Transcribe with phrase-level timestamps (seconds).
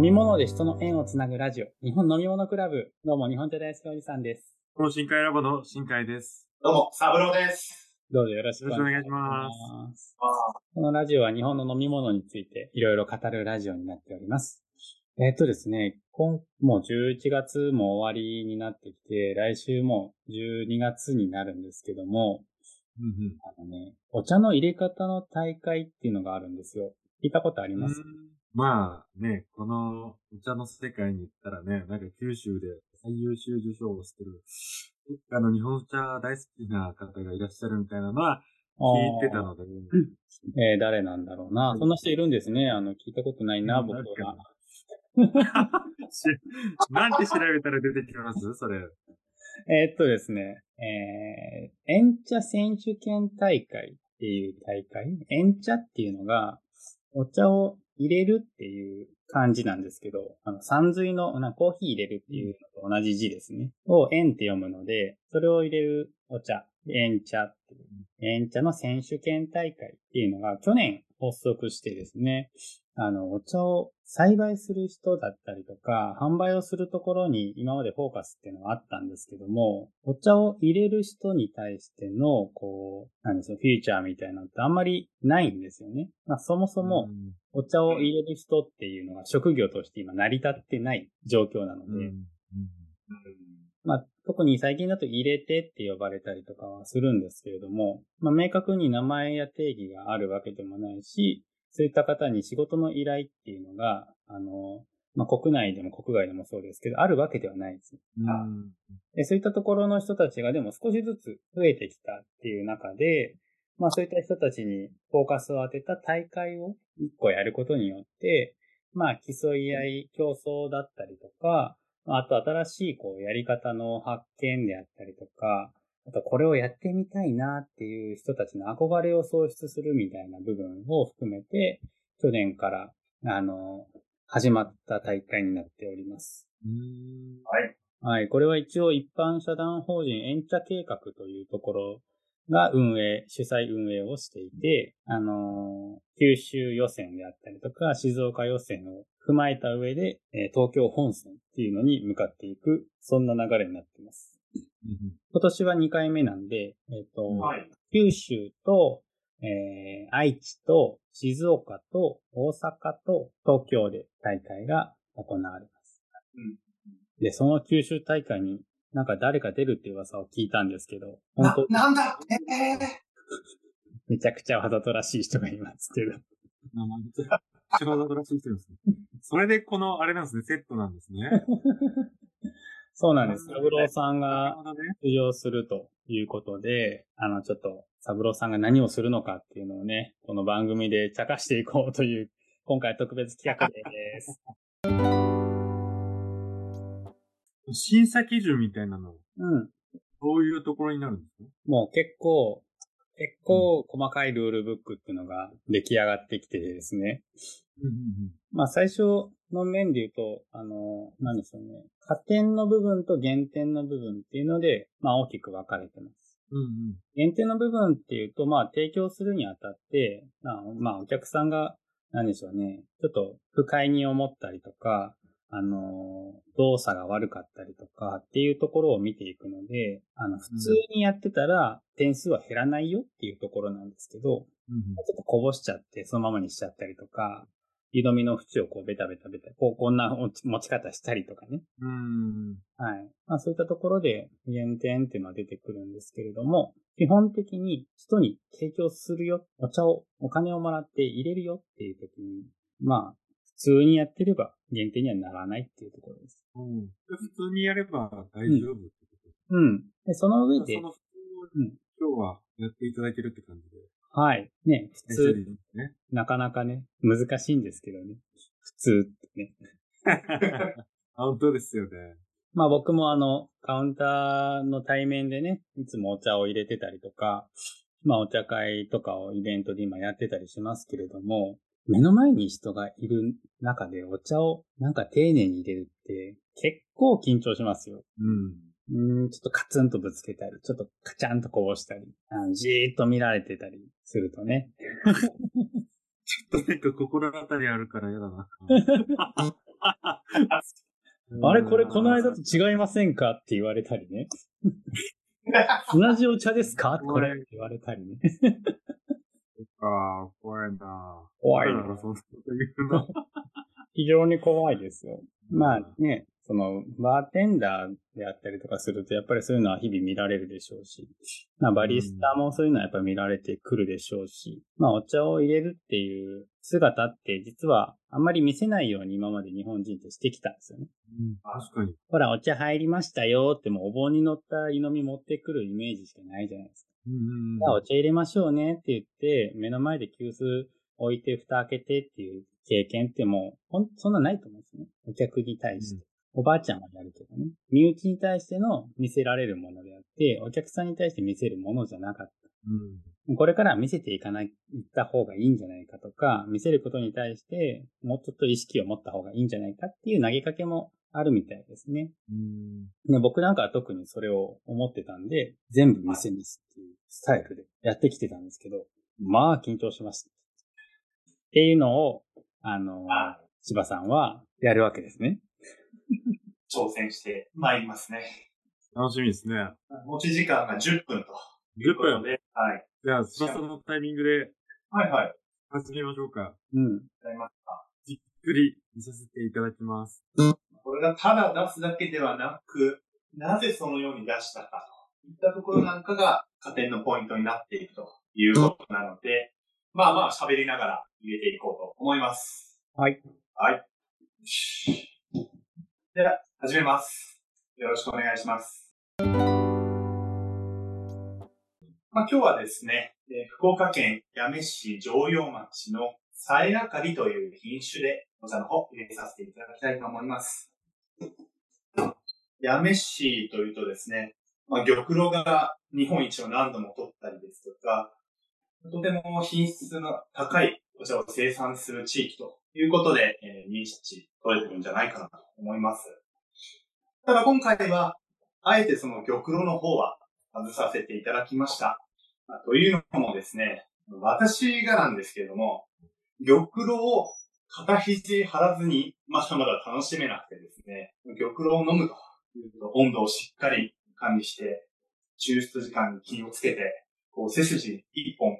[0.00, 2.90] 飲み物で人の縁をつなぐラジオ、日本飲み物クラブ。
[3.04, 4.56] どうも、日本茶大好きおじさんです。
[4.74, 6.48] この深海ラボの深海です。
[6.62, 7.92] どうも、サブローです。
[8.10, 9.46] どうぞよろしくお願いしま
[9.94, 10.16] す。
[10.18, 10.24] あ
[10.74, 14.64] このラジオは日本の飲み物についていろいろ語るラジオになっております。
[15.18, 22.42] えーっとですね、今、もう11月も終わりになってきて、来週も12月になるんですけども、
[22.98, 23.36] うんうん。
[23.44, 26.94] あのね、お茶の入れ方の大会っていうのがあるんですよ。
[27.22, 28.02] 聞いたことあります、
[28.54, 32.66] まあね、このお茶の世界に行ったらね、なんか九州で
[33.02, 34.42] 最優秀受賞をしてる、
[35.08, 38.42] どっかの日本茶大好きな方がいらっしゃるみたいなのは
[38.80, 39.62] 聞いてたので、
[40.56, 41.76] えー誰なんだろうな。
[41.78, 42.70] そんな人いるんですね。
[42.70, 44.04] あの、聞いたことないな、うん僕は。
[46.10, 46.24] し
[46.90, 48.54] なんて調べたら出てきます？
[48.54, 48.78] それ。
[49.68, 55.18] えーっとですね、えー、演茶選手権大会っていう大会？
[55.28, 56.58] 演茶っていうのが、
[57.12, 63.72] お茶を入れるっていう漢字なんですけど、あの、山水の、なコーヒー入れるっていうのと同じ字ですね。
[63.86, 72.50] を円って読むので、それを入れるお茶、演茶っていう、演茶の選手権大会っていうのが去年発足してですね、
[73.02, 86.10] あの、お茶を栽培する人だったりとか、販売をするところに今までフォーカスっていうのがあったんですけども、お茶を入れる人に対しての、こう、なんですよ、フューチャーみたいなのってあんまりないんですよね。
[86.26, 87.32] まあ、そもそも、うん。
[87.52, 92.02] お茶を入れる人っていうのが職業として今成り立ってない状況なので、うん。
[92.02, 92.24] うん。
[93.82, 107.96] まあ、特に最近だと入れてって呼ばれたりとかはするんですけれども、まあ、明確に名前や定義があるわけでもないし、そういった方に仕事の依頼っていうのが、あの、まあ、国内でも国外でもそうですけど、あるわけではないです。
[108.18, 108.72] うん
[109.14, 113.34] でそういったところの人たちがでも少しずつ増えてきたっていう中で、
[113.76, 118.54] まあそういった人たちにフォーカスを当てた大会を一個やることによって、
[118.92, 125.72] まあ競い合い、競争だったりとか、まああと新しいこうやり方の発見であったりとか、
[126.06, 131.80] あとこれをやってみたいなっていう人たちの憧れを創出するみたいな部分を含めて、
[132.20, 132.90] 去年から、
[133.26, 133.86] あの、
[134.26, 136.46] 始まった大会になっております。
[136.64, 137.76] うんはい。
[138.02, 138.28] はい。
[138.28, 142.00] これは一応一般社団法人エンチャ計画というところ
[142.50, 154.39] が運営、主催運営をしていて、あのー九州予選であったりとか、静岡予選を踏まえた上で、えー東京本選っていうのに向かっていく、そんな流れになっています。
[154.54, 154.62] うん
[155.32, 157.70] 今年は2回目なんで、えっ、と、はい。
[157.92, 159.02] 九州と、
[159.42, 162.52] えー愛知と静岡と大阪
[163.06, 166.02] と東京で大会が行われます。
[166.34, 166.56] うん
[167.20, 168.60] で、その九州大会に
[168.94, 172.18] なんか誰か出るって噂を聞いたんですけど、本な当、なんだ？
[172.30, 172.78] ええ
[174.08, 176.12] めちゃくちゃわざとらしい人がいますけど。
[176.72, 177.40] まあまあめっちゃ
[177.78, 178.76] 仕事らしい人ですね。
[179.22, 181.44] それでこの、あれなんですね、セットなんですね。
[182.94, 183.48] そうなんです。
[183.48, 184.56] なるほどサブローさんなが。
[185.02, 192.30] 出場するということで、あの、ちょっと、サブローさんが何をするのかっていうのをね、この番組で茶化していこうという、
[192.64, 194.40] 今回特別企画です。
[197.72, 199.68] 審査基準みたいなの、うん。
[200.22, 201.44] どういうところになるんですか？
[201.66, 202.62] もう結構、
[203.16, 207.22] 結構細かいルールブックっていうのが出来上がってきてですね。
[207.82, 207.94] うんうん
[208.52, 211.84] まあ最初の面で言うと、あの、なんでしょうね。
[212.00, 216.38] 加点の部分と減点の部分っていうので、まあ大きく分かれてます。
[216.50, 216.58] うん。
[216.58, 221.76] うん減点の部分っていうと、まあ提供するにあたって、まあ、まあお客さんが、
[222.12, 222.82] なんでしょうね。
[223.00, 225.14] ちょっと不快に思ったりとか、
[225.52, 234.74] あの、動作が悪かったりとかっていうところを見ていくので、あの、普通にやってたら点数は減らないよっていうところなんですけど、うん。
[234.74, 237.46] うんちょっとこぼしちゃって、そのままにしちゃったりとか、
[237.92, 241.62] 湯飲みの縁をこうベタベタベタ、こうこんな持ち方したりとかね。
[241.80, 242.56] うん。
[242.76, 243.10] はい。
[243.26, 252.44] まあそういったところで減点っていうのは出てくるんですけれども、基本的に人に提供するよ、お茶を、お金をもらって入れるよっていう時に、
[252.80, 253.16] まあ、
[253.46, 256.38] 普通にやってれば減点にはならないっていうところです。
[256.54, 256.88] うん。
[257.06, 259.16] 普通にやれば大丈夫ってこ
[259.50, 259.82] とうん。
[260.06, 263.76] で、その上でそ、の普通をうん今日はやっていただけるって感じで。
[264.12, 264.50] はい。
[264.64, 265.92] ね、普大通、ね。
[266.10, 268.16] なかなかね、難しいんですけどね。
[268.60, 269.54] 普通ってね。
[271.14, 272.16] 本当ですよね。
[272.52, 277.48] まあ僕もあの、カウンターの対面でね、いつもお茶を入れてたりとか、
[278.02, 288.02] まあお茶会とかをイベントで今やってたりしますけれども、目の前に人がいる中でお茶をなんか丁寧に入れるって結構緊張しますよ。
[288.18, 288.69] うん。
[288.92, 294.70] うーん、ちょっとカツンとぶつけたり、ちょっとカチャンとこぼしたり、あのじーっと見られてたりするとね。
[296.24, 298.48] ちょっとなんか心当たりあるから嫌だな。
[301.42, 304.28] あれこれこの間と違いませんかって言われたりね。
[305.92, 308.18] 同じお茶ですかこれ言われたりね。
[309.56, 311.84] そっか、怖いな怖いな。
[313.94, 315.20] 非常に怖いですよ。
[315.50, 321.08] まあね、その、バーテンダーであったりとかすると、やっぱりそういうのは日々見られるでしょうし、
[321.60, 330.86] まあバリスタもそういうのはやっぱり見られてくるでしょうし、まあお茶を入れるっていう姿って実はあんまり見せないように今まで日本人ってしてきたんですよね。
[331.20, 331.94] うん、確かに。
[332.08, 336.90] ほら、お茶入りましたよってもうお盆に乗った湯飲み持ってくるイメージしかないじゃないですか。
[337.06, 337.16] うんう
[337.56, 340.64] んじゃあお茶入れましょうねって言って、目の前で急須
[340.96, 344.86] 置いて蓋開けてっていう経験ってもう、ほん、そんなないと思うんですね。
[345.06, 346.09] お客に対して。
[346.32, 347.50] おばあちゃんはやるけどね。
[347.70, 352.30] 身内に対しての見せられるものであって、お客さんに対して見せるものじゃなかっ
[352.66, 353.34] うん。
[353.34, 353.36] た。
[353.36, 362.10] これからは見せていかない、いった方がいいんじゃないかとか、見せることに対してもうちょっと意識を持った方がいいんじゃないかっていう投げかけもあるみたいですね。
[362.30, 363.12] うん。
[363.12, 368.84] ね、僕なんかは特にそれを思ってたんで、全部見せますっていうスタイルでやってきてたんですけど、
[369.18, 370.30] まあ緊張しました。
[370.30, 370.32] っ
[371.52, 372.22] ていうのを、
[372.62, 373.06] あの、
[373.62, 375.40] 千葉さんはやるわけですね。
[376.72, 378.50] 挑戦して参りますね。
[378.94, 379.70] 楽しみですね。
[380.06, 381.32] 持ち時間が10分と。
[381.78, 382.22] 10分。
[382.22, 382.40] で。
[382.54, 382.86] はい。
[383.04, 384.50] じゃあ、スバさんのタイミングで
[384.90, 385.34] はいはい。
[385.70, 386.54] 始めましょうか。
[386.74, 386.94] うん。
[387.24, 387.86] やりますか。
[388.04, 390.24] じっくり見させていただきます。
[390.82, 393.00] これがただ出すだけではなく、
[393.36, 394.84] なぜそのように出したか
[395.22, 399.52] といったところなんかが加点のポイントになっていくということなので、
[399.92, 402.80] まあまあ喋りながら入れていこうと思います。
[402.94, 403.22] はい。
[403.54, 403.86] はい。
[406.12, 407.40] では、始めます。
[407.76, 408.92] よろしくお願いします。
[409.20, 409.26] ま
[412.22, 420.72] あ、今日はですね、え福岡県八女市城陽町のさえあかりという品種でお茶の方入れさせていただきたいと思います。
[422.60, 424.34] 八女市というとですね、
[424.66, 428.12] まあ、玉露が日本一を何度も取ったりですとか、
[428.90, 436.04] とても品質の高いお茶を生産する地域ということで、えー認識取れてるんじゃないかなと思います。
[437.24, 438.16] ただ今回は、
[438.62, 440.18] あえてその玉露の方は
[440.52, 441.98] 外させていただきました。
[442.64, 445.84] というのもですね、私がなんですけれども、
[446.44, 447.32] 玉露を
[447.68, 454.88] 肩肘張らずにまだまだ楽しめなくてですね、玉露を飲むというと温度をしっかり管理して、
[455.38, 458.58] 抽出時間に気をつけて、こう背筋一本、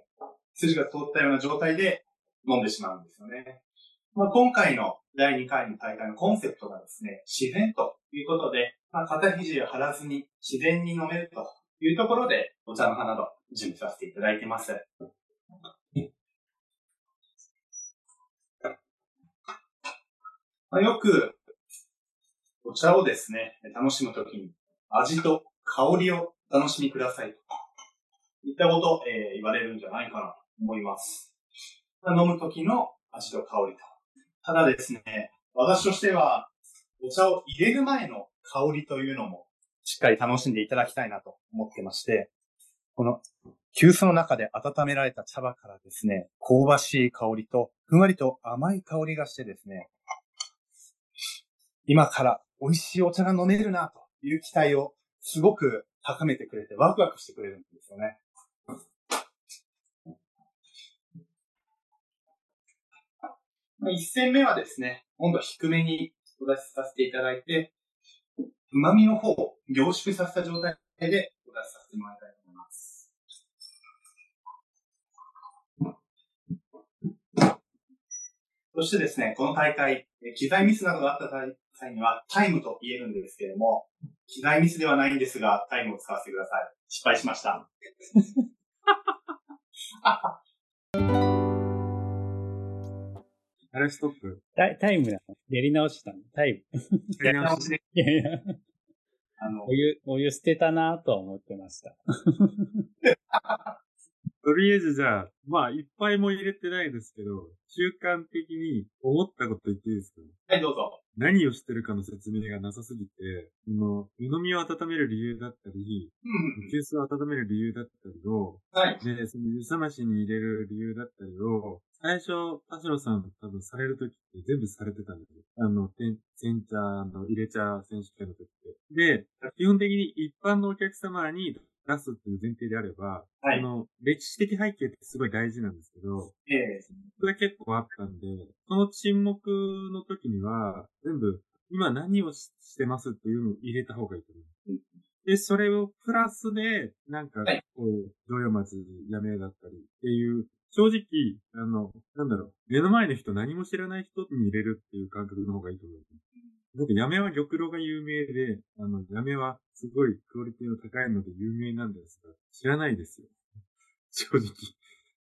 [0.55, 2.05] 筋が通ったような状態で
[2.49, 3.61] 飲んでしまうんですよね。
[4.15, 11.47] まあ、今回の第2回の大会のコンセプトがですね、自然ということで、まあ、肩肘を張らずに自然に飲めると
[11.85, 14.73] いうところで、お茶の花など準備させていただいてます。
[20.73, 21.37] まあ、よく、
[22.65, 24.53] お茶をですね、楽しむときに、
[24.89, 27.39] 味と香りを楽しみくださいと。
[28.43, 31.35] いったこと、えー言われるんじゃないかなと思います。
[32.09, 33.90] 飲むときの味と香りと。
[34.53, 36.49] ただですね、私としては、
[37.01, 39.47] お茶を入れる前の香りというのも、
[39.85, 42.33] しっかり楽しんでいただきたいなと思ってまして、
[42.97, 43.21] この、
[43.73, 49.89] 急須の中で温められた茶葉からですね、香ばしい香りと、ふんわりと甘い香りがしてですね、
[51.87, 58.19] 今から美味しいお茶が飲めるなという期待をすごく高めてくれてワクワクしてくれるんですよね。
[63.89, 67.73] 一戦目はですね、温度低めにお出しさせていただいて、
[68.73, 73.11] 旨味の方を凝縮させた状態でお出しさせてもらいたいと思います。
[78.75, 80.07] そしてですね、この大会、
[80.37, 81.31] 機材ミスなどがあった
[81.73, 83.87] 際にはタイムと言えるんですけれども、
[84.27, 86.71] 機材ミスではないんですが、タイムを使わせてください。
[86.89, 87.67] 失敗しました。
[93.73, 94.43] あれストップ。
[94.57, 95.35] タイタイムなの？
[95.49, 96.19] やり直したの？
[96.35, 97.25] タイム。
[97.25, 97.81] やり直しで。
[97.95, 98.41] いやいや、
[99.39, 101.97] あのお、湯、お湯捨てたなとは思ってました。
[104.43, 107.31] とりあえずじゃあ、まあ、いっぱいも入れてないですけど、
[107.69, 110.15] 習慣的に思ったこと言っていいです
[110.49, 110.55] か？
[110.55, 111.03] はい、どうぞ。
[111.19, 116.71] 何をしてるかの説明がなさすぎて、その、湯飲みを温める理由だったり、うん。
[116.71, 118.99] 急須を温める理由だったりを、はい。
[119.05, 125.43] で、その湯冷ましに入れる理由だったりを、最初、田代さん多分されるときって全部されてたんですよ。
[125.59, 128.47] あの、て煎茶の入れ茶選手権の時っ
[128.89, 128.95] て。
[128.95, 129.27] で、
[129.57, 136.81] 基本的に一般のお客様に出出すっていう前提であれば、はいあの、歴史的背景ってすごい大事なんですけど、ええ
[137.19, 138.27] それ結構あったんで、
[138.69, 139.51] その沈黙
[139.93, 144.81] の時には、全部、今何をししてますっていうのを入れた方がいいと思う。
[145.27, 148.77] で、それをプラスで、なんかはい、こう、城陽町
[149.11, 151.03] やめだったりっていう、正直、
[151.55, 156.79] あの、なんだろう、目の前の人何も知らない人に入れるっていう感覚の方がいいと思う。
[156.79, 163.27] なんか、やめは玉露が有名で、あの、やめはすごいクオリティの高いので有名なんですが、知らないですよ。
[164.13, 164.47] 正直。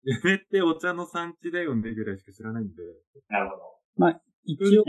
[0.05, 2.83] やめってお茶の産地だよねぐらいしか知らないんで。
[3.29, 4.21] なるほど。
[4.45, 4.85] 一応、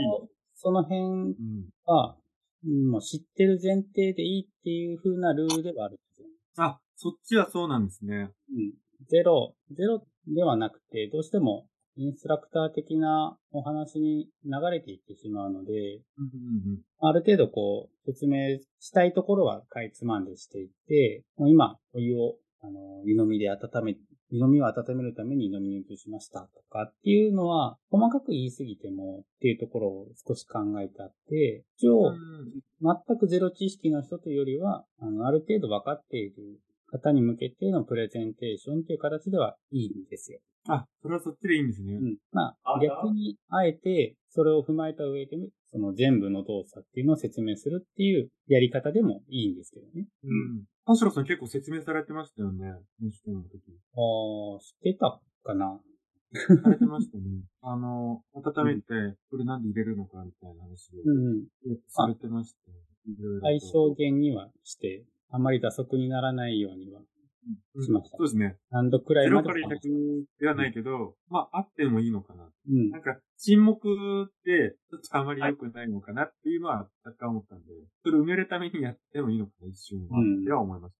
[0.54, 1.68] その辺うん。
[1.84, 2.16] は、
[2.64, 6.26] うんもう知ってる前提でいいっていう風なルールではあるんですよ。
[6.56, 8.30] あ、そっちはそうなんですね。
[8.50, 8.72] うん。
[9.08, 11.66] ゼロ、ゼロではなくて、どうしても
[11.98, 16.80] インストラクター的なお話に流れていってしまうので、うんうんうん。
[17.00, 23.96] ある程度こう、説明したいところはかいつまんでしていって、もう今、お湯を、あの、湯飲みで温め、
[24.30, 32.14] 湯飲みを温めるために湯飲みに移しましたとかっていうのは、細かく言いすぎてもっていうところを少し考えてあって、一応、
[32.80, 40.40] 全くゼロ知識の人というよりは、あの、ある程度分かっている方に向けてのプレゼンテーションという形ではいいんですよ。
[40.68, 41.94] あ、それはそっちでいいんですね。
[41.94, 42.16] うん。
[42.32, 45.36] まああ、逆に、あえて、それを踏まえた上で、
[45.70, 50.06] その全部の動作っていうのを説明するっていうやり方でもいいんですけどね。
[50.24, 50.64] うん。
[50.86, 52.72] 田代さん結構説明されてましたよね。
[53.00, 53.60] 選手権の時。
[53.94, 55.80] ああ、知ってたかな
[56.62, 57.24] されてましたね。
[57.62, 61.46] あの、温めて、これなんで入れるのかみたいな話を、うん
[61.86, 62.76] されてましたよ。
[63.06, 67.06] いろいろと最小限にはして、あまり打足にならないようには、うん
[67.82, 68.56] しましたそうですね。
[68.70, 72.44] 何度くらいまでゼロから100ではないけど、まあ、あってもいいのかな。
[72.44, 72.98] うんな。
[72.98, 77.64] んか、沈黙って、ちょっとあまり良くないのかなっていうのは、若干思ったんで、
[78.04, 80.18] それを埋めるためにやってもいいのかな、一瞬は。
[80.18, 80.94] うんでは思いまし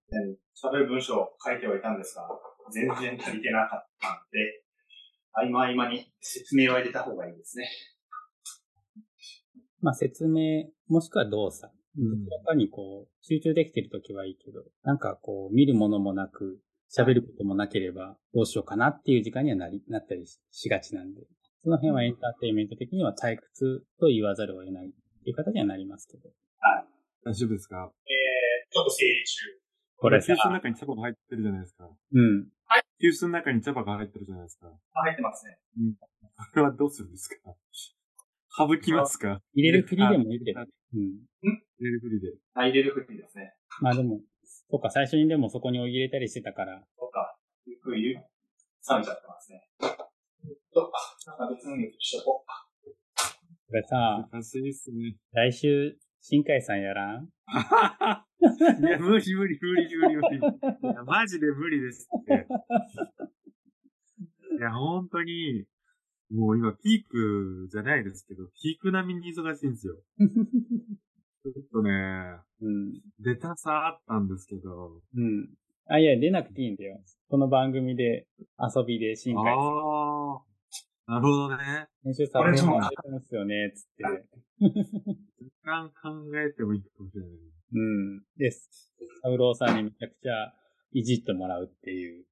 [0.61, 0.69] た。
[0.69, 2.23] 喋る文章を書いてはいたんですが、
[2.71, 4.63] 全然足りてなかったので、
[5.33, 7.69] 合間合間に説明を入れた方がいいですね。
[9.81, 11.71] まあ説明、もしくは動作。
[11.99, 16.59] うんどちらかにこう、集中できてるときはいいけど、なんかこう、見るものもなく、
[16.95, 21.21] 喋ることもなければ、どうしようかなっていう時間にはなり、なったりししがちなんで、
[21.63, 24.89] その辺はエンターテインメント的には退屈と言わざるを得ないっ
[25.23, 26.29] ていう形にはなりますけど。
[27.25, 27.91] 大丈夫ですか？
[28.71, 29.45] ちょっと整理中。
[29.97, 31.89] これさ急須の中に茶葉が入ってるじゃないですか。
[32.13, 32.47] うん。
[33.01, 34.67] 急須の中に茶葉が入ってるじゃないですか。
[34.93, 35.57] あ入ってますね。
[36.53, 37.53] これはどうするんですか？
[38.57, 39.41] 省きますか？
[39.53, 40.61] 入れるふりでもいいけど。
[40.93, 41.27] うん。
[41.43, 42.27] 入れるふりで。
[42.53, 43.53] あ、入れるふりですね。
[43.81, 48.23] まあでも、そうか、最初にでもそこにお湯入れたりしてたから、とか、ゆっくり冷め
[48.83, 49.61] ちゃってますね。
[49.81, 50.91] えっと、
[51.27, 52.49] あなんか別のにしとこう。
[53.69, 55.15] これさ、安いっすね。
[55.31, 57.25] 来週、新海さんやらん？
[58.81, 60.37] いや、無理無理無理無理無理。
[60.37, 60.41] い
[60.93, 62.47] や、マジで無理ですって。
[64.57, 65.65] いや、本当に、
[66.31, 69.95] もう今ピークじゃないですけど、ピーク並みに忙しいんですよ。
[70.19, 71.89] ちょっとね、
[72.61, 73.01] うん。
[73.19, 75.01] 出たさあったんですけど。
[75.15, 75.49] うん。
[75.87, 77.01] あ、いや、出なくていいんだよ。
[77.29, 78.27] この番組で、
[78.59, 79.53] 遊びで新海さん。
[79.53, 79.55] あ
[81.07, 81.13] あ。
[81.13, 81.87] なるほどね。
[82.03, 84.03] 編集されてますよね、つって。
[84.59, 84.75] 時
[85.63, 87.31] 間考えてもいいかもしれない。
[87.73, 87.81] う
[88.17, 88.23] ん。
[88.37, 88.93] です。
[89.23, 90.53] サブローさんにめちゃくちゃ
[90.91, 92.25] いじってもらうっていう。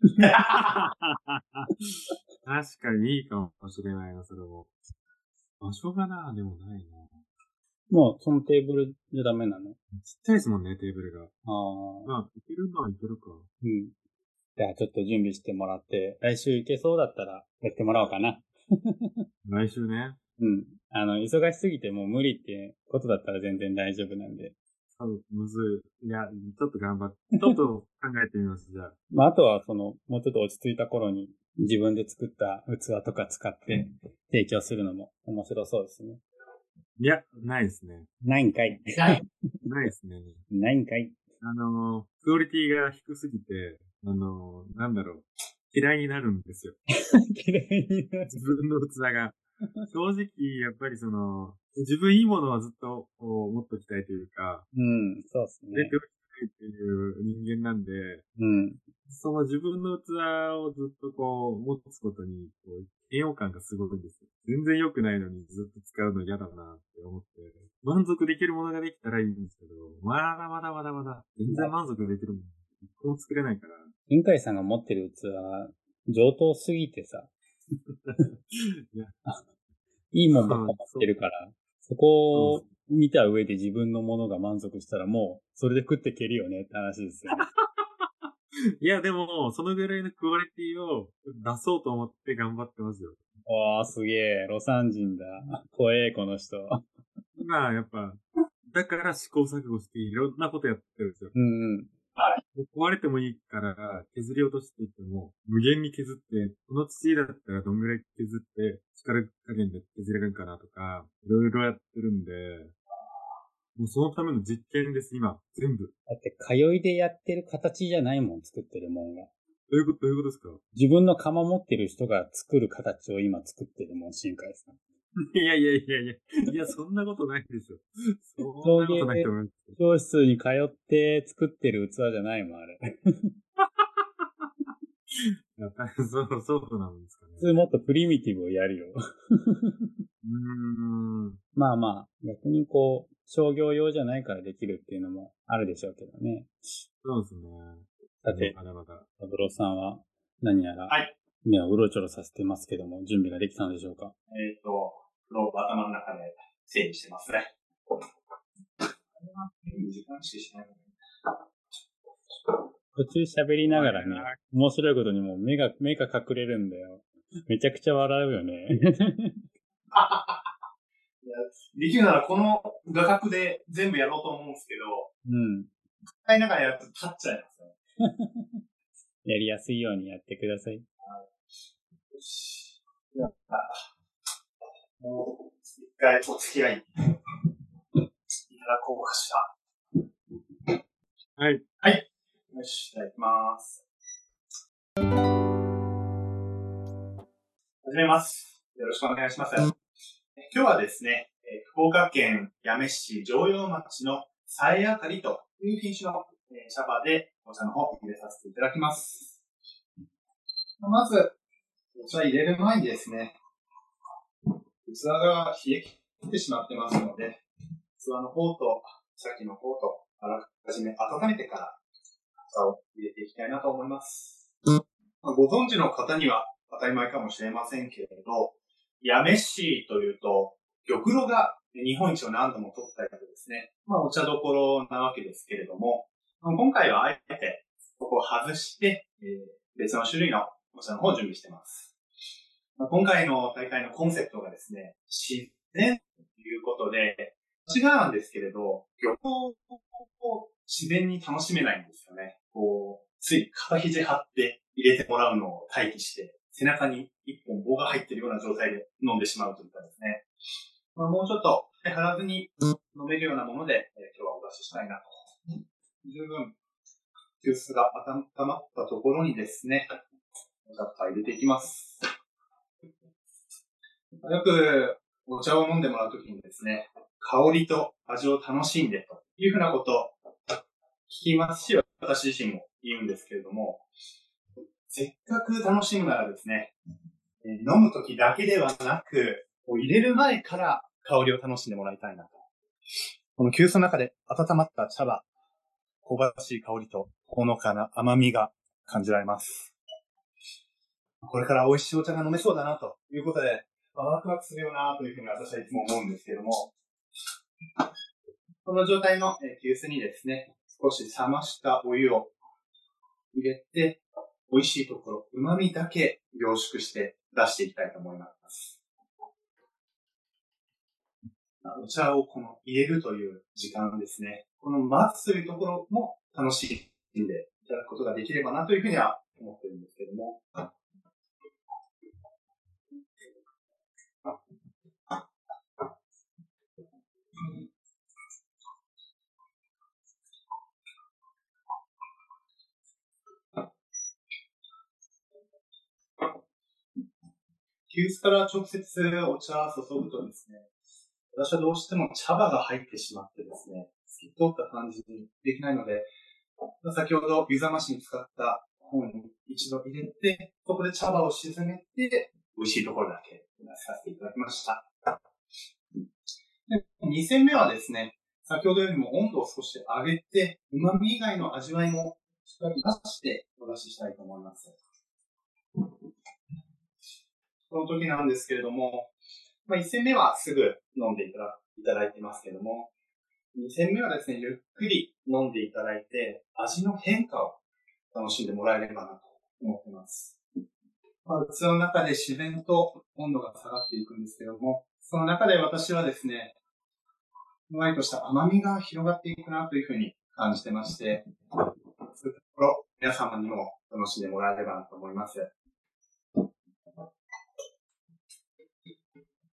[2.44, 4.66] 確かにいいかもしれないな、それも。
[5.60, 6.96] 場所がな、でもないな。
[7.90, 9.72] もう、そのテーブルじゃダメなの？
[9.72, 9.76] ちっ
[10.22, 11.24] ちゃいですもんね、テーブルが。
[11.24, 11.28] ああ。
[12.06, 13.30] まあ、いけるのはいけるか。
[13.64, 13.88] うん。
[14.56, 18.40] じゃあ、ちょっと準備してもらって、来週行けそうだったら、やってもらおうかな。
[19.48, 20.16] 来週ね。
[20.40, 20.64] うん。
[20.90, 24.54] あの、忙しすぎてもう無理ってことだったら全然大丈夫なんで。
[24.98, 26.06] 多分、むずい。
[26.06, 27.86] いや、ちょっと頑張って、ちょっと考
[28.24, 28.94] えてみます、じゃあ。
[29.10, 31.28] まあ、あとは、その、もうちょっと落ち着いた頃に、
[31.58, 33.88] 自分で作った器とか使って
[34.30, 36.18] 提供するのも面白そうですね。
[37.00, 38.04] いや、ないですね。
[38.24, 38.80] ないんかい。
[39.66, 40.16] ないですね。
[40.50, 41.10] ないんかい。
[41.42, 45.24] あの、クオリティが低すぎて、あの、なんだろう。
[45.72, 46.74] 嫌いになるんですよ。
[47.34, 48.24] 綺麗になる。
[48.26, 49.32] 自分の器が。
[49.92, 55.88] 正直、やっぱりその、自分いいものはずっと持っときたいというか、うん、そうです出ね。
[55.88, 57.92] ておきたいっていう人間なんで、
[58.38, 58.76] うん。
[59.20, 60.16] その自分の器
[60.56, 64.28] をずっとこう持つことに、こう、嫌悪感がすごいんですよ。
[64.48, 67.28] 全然良くないのにずっと使うの嫌だなって思って、
[67.84, 72.44] 満足できるものができたらいいんですけど、まだまだまだまだ、全然満足できるもの、
[72.80, 73.74] 一個も作れないから。
[74.08, 75.28] 新海さんが持ってる器、
[76.08, 77.28] 上等すぎてさ、
[78.94, 79.04] いや、
[80.12, 87.44] いいもんばっか持ってるから、そこを見た上で自分のものが満足したらもう、それで食ってけるよねって話ですよね。
[88.80, 93.14] いや、でも、そのぐらいのクオリティを出そうと思って頑張ってますよ。
[93.46, 94.46] わあ、すげえ。
[94.48, 95.24] ロサン人だ。
[95.72, 96.56] 怖え、この人。
[97.46, 98.14] まあ、やっぱ、
[98.72, 101.30] だから試行錯誤していろんなことやってるんですよ。
[101.34, 101.86] うんうん。
[102.76, 112.32] 壊れてもいいから削り落としていっても、無限に削って、この土だったらどんぐらい削って、力加減で削れるんかなとか、いろいろやってるんで、
[113.76, 115.40] もうそのための実験です、今。
[115.54, 115.92] 全部。
[116.08, 119.22] だって、通いでやってる形じゃないもん、作ってるもんが。
[119.70, 120.48] どういうこと、どういうことですか？
[120.74, 124.74] 自分の釜持ってる人が作る形を今作ってるもん、新海さん。
[125.34, 126.14] いやいやいやいや、
[126.52, 127.78] いや、そんなことないでしょ。
[128.36, 129.54] そんなことないと思います。
[129.78, 132.78] 教室に通って作ってる器じゃないもん、あれ。
[135.58, 137.40] そう、そうなんですかね普。
[137.40, 138.86] 通もっとプリミティブをやるよ。
[138.94, 141.38] うーん。
[141.54, 146.46] まあまあ、逆にこう、商業用じゃないからできるっていうのもあるでしょうけどね。
[146.62, 147.42] そうですね。
[148.24, 149.06] さて、まだまだ。
[149.20, 150.00] ブロさんは
[150.42, 154.12] 何やらはい、目をうろちょろさせてますけども、準備ができたのでしょうか？
[154.34, 154.92] えっ、と、
[155.28, 156.34] フローを頭の中で
[156.66, 157.54] 整理してますね。
[157.88, 158.00] 2
[159.92, 160.80] 時間しかしないのね
[162.96, 164.16] 途中喋りながらね、
[164.52, 167.04] 面白いことにもう目が、目が隠れるんだよ。
[167.46, 168.66] めちゃくちゃ笑うよね。
[171.22, 171.36] いや
[171.76, 175.66] できるならこの画角で全部やろうと思うんですけど、うん。
[176.24, 178.64] 使いながらやると立っちゃいますよね。
[179.24, 180.76] やりやすいようにやってください。
[180.76, 180.82] よ
[182.20, 182.82] し。
[183.14, 183.70] やった。
[185.00, 190.84] もう、一回お付き合いいただこうかしら。
[191.36, 192.10] はい。
[192.54, 193.86] よし、いただきます。
[197.84, 198.62] 始めます。
[198.76, 199.89] よろしくお願いします。
[200.48, 201.30] 今日はですね、
[201.72, 209.44] 福岡県八女市城陽町のさえあかりという品種のえー茶葉でお茶の方を入れさせていただきます。
[210.80, 211.32] まず、
[212.02, 213.34] お茶入れる前にですね、
[214.86, 217.42] 器が冷え切ってしまってますので、
[217.98, 218.82] 器の方と
[219.16, 221.76] 先の方とあらかじめ温めてから
[222.54, 224.50] 茶を入れていきたいなと思います。
[225.22, 228.54] ご存知の方には当たり前かもしれませんけれど、
[229.04, 230.54] 八女市というと、
[230.86, 236.06] 玉露が日本一を何度も取ったりとですね、まあお茶どころなわけですけれども、
[236.42, 237.64] 今回はあえて
[237.98, 241.96] ここを外して、えー別の種類のお茶の方を準備しています。
[242.78, 247.34] 今回の大会のコンセプトがですね、自然ということで、
[247.74, 249.78] 違うんですけれど、玉露
[250.20, 252.36] を自然に楽しめないんですよね。
[252.52, 260.24] こう、つい肩肘張って入れてもらうのを待機して、背中に一本棒が入ってるような状態で飲んでしまうといったですね。
[260.94, 265.02] まあ、もうちょっと張らずに飲めるようなもので、えー今日はお出ししたいなと。
[266.04, 266.54] 十分、
[267.42, 269.88] 急須が温まったところにですね、
[270.66, 271.98] お茶っ葉入れていきます。
[274.12, 280.10] よくお茶を飲んでもらうときにですね、香りと味を楽しんでというふうなことを
[281.08, 283.78] 聞きますし、私自身も言うんですけれども、
[284.92, 286.74] せっかく楽しむならですね、
[287.44, 292.30] え飲むときだけではなく、こう入れる前から香りを楽しんでもらいたいなと。
[293.36, 295.22] この急須の中で温まった茶葉、
[296.08, 298.50] 香ばしい香りとほのかな甘みが
[298.84, 299.72] 感じられます。
[301.20, 303.62] これから美味しいお茶が飲めそうだなということで、
[303.94, 306.72] ワクワクするよなというふうに私はいつも思うんですけども、
[308.64, 312.26] この状態のえ急須にですね、少し冷ましたお湯を
[313.34, 314.00] 入れて、
[314.52, 318.80] 美味しいところ、旨味だけ凝縮して出していきたいと思います。
[321.62, 324.46] まあお茶をこの入れるという時間ですね。
[324.58, 330.42] この待つというところも楽しんでいただくことができればなというふうには思ってるんですけども。
[348.00, 348.80] 急須から直接
[349.28, 350.58] お茶を注ぐとですね、
[351.36, 356.02] 私はどうしても茶葉が入ってしまってですね、透き通った感じにできないので、
[356.94, 361.76] 先ほど湯冷ましに使った本に一度入れて、そこで茶葉を沈め
[362.08, 364.86] て、美味しいところだけ出させていただきました。
[366.68, 374.74] で2戦目はですね、先ほどよりも温度を少し上げて、旨味以外の味わいもしっかり出してお出ししたいと思います。
[377.70, 379.08] その時なんですけれども、
[379.66, 382.90] まあ、1戦目はすぐ飲んでいただいただいてますけども、
[383.56, 387.54] 2戦目はですね、ゆっくり飲んでいただいて、味の変化を
[388.14, 389.20] 楽しんでもらえればなと
[389.62, 390.38] 思ってます。
[391.24, 396.54] まあ、器の中で自然と温度が下がっていくんですけども、その中で私はですね、
[397.70, 401.24] ふわりとした甘みが広がっていくなというふうに感じてまして、
[402.14, 405.52] そういうところ、皆様にも楽しんでもらえればなと思います。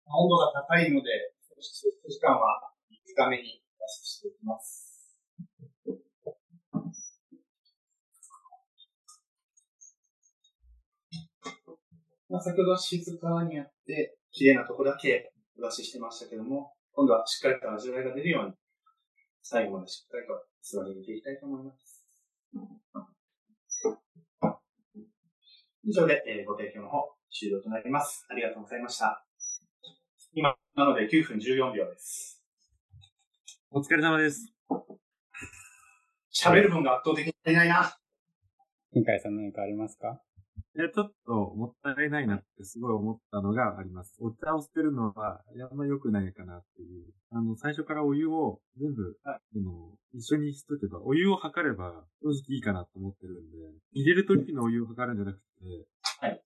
[0.08, 1.72] 温度が高いので、少し
[2.08, 2.70] 時間は
[3.06, 5.16] 短めに出していきます。
[12.28, 18.52] まあ、先ほど静かにやって、綺麗なとこだけお出ししてましたけども、今度はしっかりと味わいが出るように、
[19.42, 22.06] 最後までしっかりと座り入れていきたいと思います。
[25.84, 28.26] 以上で、えー、ご提供の方、終了となります。
[28.28, 29.25] ありがとうございました。
[30.38, 32.44] 今、なので9分14秒です。
[33.70, 34.52] お疲れ様です。
[36.30, 37.96] 喋る分が圧倒的に足りないな。
[38.92, 40.08] 金海さん何かありますか？
[40.08, 40.25] い
[40.78, 44.16] や、ちょっともったいないなってすごい思ったのがあります。
[44.20, 47.04] お茶を捨てるのは、あんま良くないかなっていう。
[47.30, 53.56] あの、最初からお湯を全部、はい、その一緒にしとけば、お湯を測れば正直いいかなと思ってるんで、
[53.92, 55.42] 入れるときのお湯を測るんじゃなくて、
[56.20, 56.42] はい。